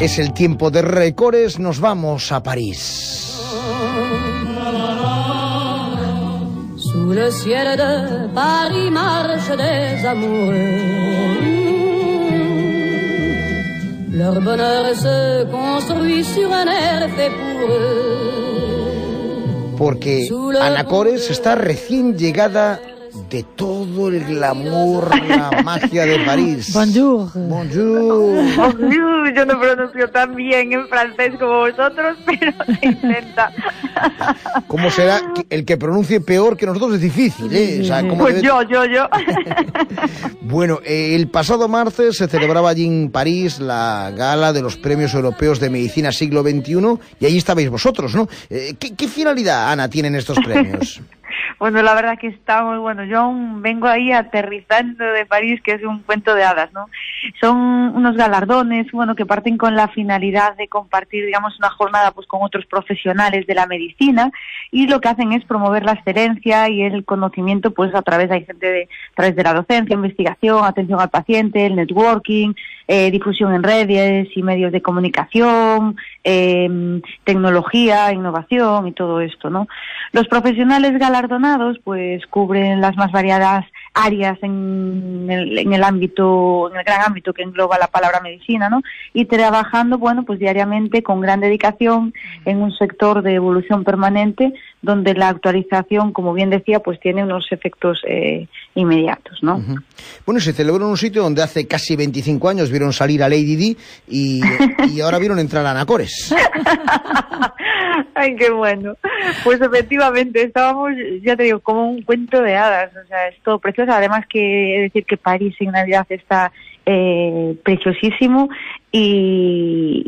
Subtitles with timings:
[0.00, 3.42] Es el tiempo de récords, nos vamos a París.
[6.76, 11.08] Sous le ciel de Paris marchent des amoureux.
[14.12, 18.28] Leur bonheur se construit sur un air fait pour eux.
[19.76, 20.28] Porque
[20.60, 22.80] Anacores está recién llegada
[23.30, 26.70] de todo el glamour, la magia de París.
[26.74, 27.30] Bonjour.
[27.34, 28.44] Bonjour.
[28.56, 33.52] Bonjour, yo no pronuncio tan bien en francés como vosotros, pero se intenta.
[34.66, 37.80] ¿Cómo será el que pronuncie peor que nosotros es difícil, eh?
[37.82, 39.08] O sea, ¿cómo Pues debe- yo, yo, yo.
[40.42, 45.60] Bueno, el pasado martes se celebraba allí en París la gala de los premios europeos
[45.60, 48.28] de medicina siglo XXI y ahí estabais vosotros, ¿no?
[48.50, 51.00] Eh, ¿qué, qué finalidad, Ana, tienen estos premios?
[51.58, 53.04] Bueno, la verdad que está muy bueno.
[53.04, 56.86] Yo aún vengo ahí aterrizando de París, que es un cuento de hadas, ¿no?
[57.40, 62.28] Son unos galardones, bueno, que parten con la finalidad de compartir, digamos, una jornada pues
[62.28, 64.30] con otros profesionales de la medicina
[64.70, 68.44] y lo que hacen es promover la excelencia y el conocimiento, pues a través hay
[68.44, 72.54] gente de, a través de la docencia, investigación, atención al paciente, el networking,
[72.88, 79.68] eh, difusión en redes y medios de comunicación, eh, tecnología, innovación y todo esto, ¿no?
[80.12, 83.66] Los profesionales galardonados, pues cubren las más variadas
[83.98, 88.68] áreas en el, en el ámbito, en el gran ámbito que engloba la palabra medicina,
[88.68, 88.82] ¿no?
[89.12, 95.14] Y trabajando, bueno, pues diariamente con gran dedicación en un sector de evolución permanente donde
[95.14, 99.60] la actualización, como bien decía, pues tiene unos efectos eh, inmediatos, ¿no?
[100.24, 103.56] Bueno, se celebró en un sitio donde hace casi 25 años vieron salir a Lady
[103.56, 103.76] Di
[104.06, 104.40] y,
[104.94, 106.32] y ahora vieron entrar a Anacores.
[108.14, 108.96] Ay, qué bueno.
[109.44, 112.90] Pues efectivamente, estábamos, ya te digo, como un cuento de hadas.
[112.96, 113.92] O sea, es todo precioso.
[113.92, 116.52] Además que decir que París en Navidad está
[116.86, 118.48] eh, preciosísimo
[118.90, 120.04] y,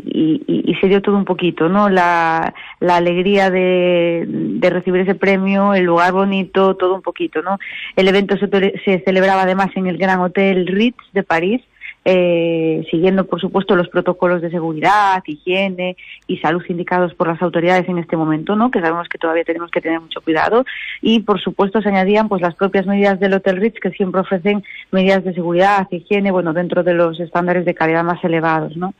[0.81, 1.89] se dio todo un poquito, ¿no?
[1.89, 7.59] La, la alegría de, de recibir ese premio, el lugar bonito, todo un poquito, ¿no?
[7.95, 8.47] El evento se,
[8.83, 11.61] se celebraba además en el Gran Hotel Ritz de París
[12.03, 15.95] eh, siguiendo, por supuesto, los protocolos de seguridad, higiene
[16.27, 18.71] y salud indicados por las autoridades en este momento, ¿no?
[18.71, 20.65] Que sabemos que todavía tenemos que tener mucho cuidado.
[21.01, 24.63] Y, por supuesto, se añadían pues las propias medidas del Hotel Ritz que siempre ofrecen
[24.91, 28.93] medidas de seguridad, higiene, bueno, dentro de los estándares de calidad más elevados, ¿no?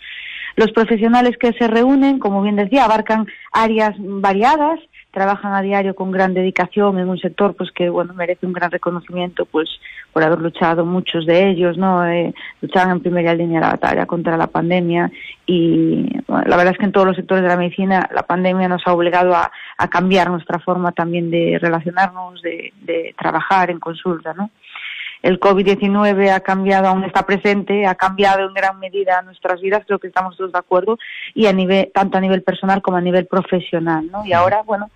[0.56, 4.80] Los profesionales que se reúnen, como bien decía, abarcan áreas variadas,
[5.12, 8.72] trabajan a diario con gran dedicación en un sector pues que bueno merece un gran
[8.72, 9.70] reconocimiento pues
[10.14, 14.06] por haber luchado muchos de ellos no eh, luchaban en primera línea de la batalla
[14.06, 15.12] contra la pandemia
[15.46, 18.68] y bueno, la verdad es que en todos los sectores de la medicina la pandemia
[18.68, 19.52] nos ha obligado a,
[19.90, 24.52] cambiar nuestra forma también de relacionarnos de, de trabajar en consulta no
[25.22, 30.00] el COVID-19 ha cambiado, aún está presente, ha cambiado en gran medida nuestras vidas, creo
[30.00, 30.98] que estamos todos de acuerdo,
[31.34, 34.26] y a nivel, tanto a nivel personal como a nivel profesional, ¿no?
[34.26, 34.90] Y ahora, bueno,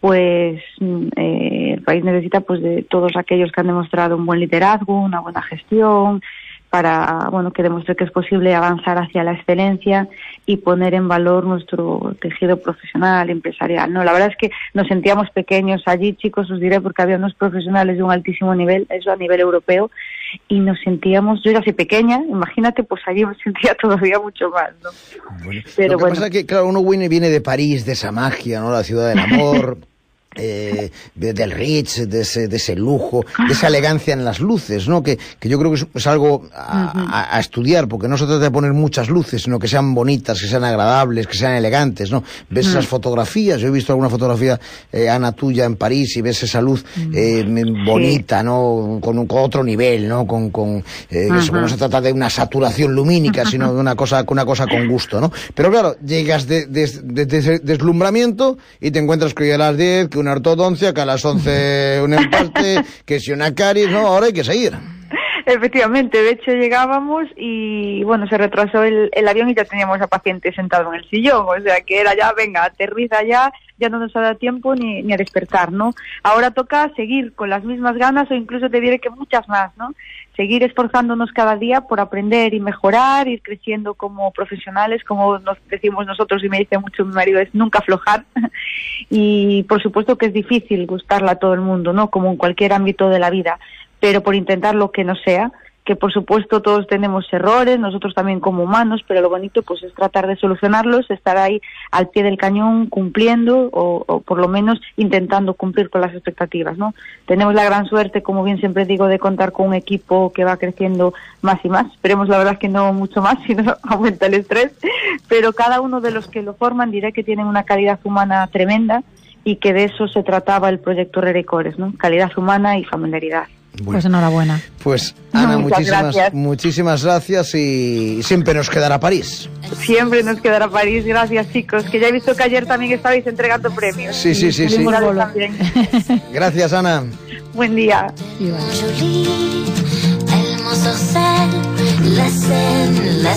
[0.00, 4.40] pues mm, eh, el país necesita pues de todos aquellos que han demostrado un buen
[4.40, 6.22] liderazgo, una buena gestión,
[6.70, 10.08] para bueno que demuestre que es posible avanzar hacia la excelencia
[10.46, 13.92] y poner en valor nuestro tejido profesional, empresarial.
[13.92, 17.34] No, la verdad es que nos sentíamos pequeños allí, chicos, os diré, porque había unos
[17.34, 19.90] profesionales de un altísimo nivel, eso a nivel europeo,
[20.48, 24.70] y nos sentíamos, yo ya soy pequeña, imagínate, pues allí me sentía todavía mucho más,
[24.82, 24.90] ¿no?
[25.44, 26.14] Bueno, Pero lo que bueno.
[26.14, 28.70] pasa es que, claro, uno viene, viene de París, de esa magia, ¿no?
[28.70, 29.78] La ciudad del amor.
[30.34, 34.86] eh, de- del Ritz, de ese, de ese lujo, de esa elegancia en las luces,
[34.86, 35.02] ¿no?
[35.02, 38.40] Que, que yo creo que es, algo a, a- a estudiar, porque no se trata
[38.44, 42.22] de poner muchas luces, sino que sean bonitas, que sean agradables, que sean elegantes, ¿no?
[42.50, 44.60] Ves esas fotografías, yo he visto alguna fotografía,
[44.92, 46.84] eh, Ana, tuya en París, y ves esa luz
[47.14, 47.44] eh,
[47.84, 48.98] bonita, ¿no?
[49.02, 50.26] Con, un- con otro nivel, ¿no?
[50.26, 53.96] Con, con eh, eso, que no se trata de una saturación lumínica, sino de una
[53.96, 55.32] cosa, una cosa con gusto, ¿no?
[55.54, 60.08] Pero claro, llegas de, de- de- deslumbramiento y te encuentras que hoy a las 10,
[60.08, 64.26] que una ortodoncia, que a las 11 un empaste, que si una caries, no, ahora
[64.26, 64.97] hay que seguir.
[65.48, 70.06] Efectivamente, de hecho llegábamos y bueno, se retrasó el, el avión y ya teníamos a
[70.06, 73.98] paciente sentado en el sillón, o sea que era ya, venga, aterriza ya, ya no
[73.98, 75.94] nos ha dado tiempo ni, ni a despertar, ¿no?
[76.22, 79.94] Ahora toca seguir con las mismas ganas o incluso te diré que muchas más, ¿no?
[80.36, 86.04] Seguir esforzándonos cada día por aprender y mejorar, ir creciendo como profesionales, como nos decimos
[86.04, 88.26] nosotros y me dice mucho mi marido, es nunca aflojar.
[89.08, 92.10] y por supuesto que es difícil gustarle a todo el mundo, ¿no?
[92.10, 93.58] Como en cualquier ámbito de la vida
[94.00, 95.52] pero por intentar lo que no sea,
[95.88, 99.94] que por supuesto todos tenemos errores, nosotros también como humanos, pero lo bonito pues es
[99.94, 104.82] tratar de solucionarlos, estar ahí al pie del cañón cumpliendo o, o por lo menos
[104.98, 106.94] intentando cumplir con las expectativas, ¿no?
[107.24, 110.58] Tenemos la gran suerte, como bien siempre digo, de contar con un equipo que va
[110.58, 111.86] creciendo más y más.
[111.90, 114.72] Esperemos la verdad que no mucho más, si no aumenta el estrés,
[115.26, 119.04] pero cada uno de los que lo forman diré que tienen una calidad humana tremenda
[119.42, 121.94] y que de eso se trataba el proyecto Rerecores, ¿no?
[121.96, 123.46] Calidad humana y familiaridad.
[123.80, 124.60] Bueno, Pues enhorabuena.
[124.82, 126.34] pues Ana, Muchas muchísimas, gracias.
[126.34, 129.48] muchísimas gracias y siempre nos quedará París.
[129.80, 131.04] Siempre nos quedará París.
[131.04, 131.84] Gracias, chicos.
[131.84, 134.16] Que ya he visto que ayer también estabais entregando premios.
[134.16, 134.84] Sí, sí, sí, sí.
[136.32, 137.04] Gracias, Ana.
[137.54, 138.12] Buen día.
[143.22, 143.36] La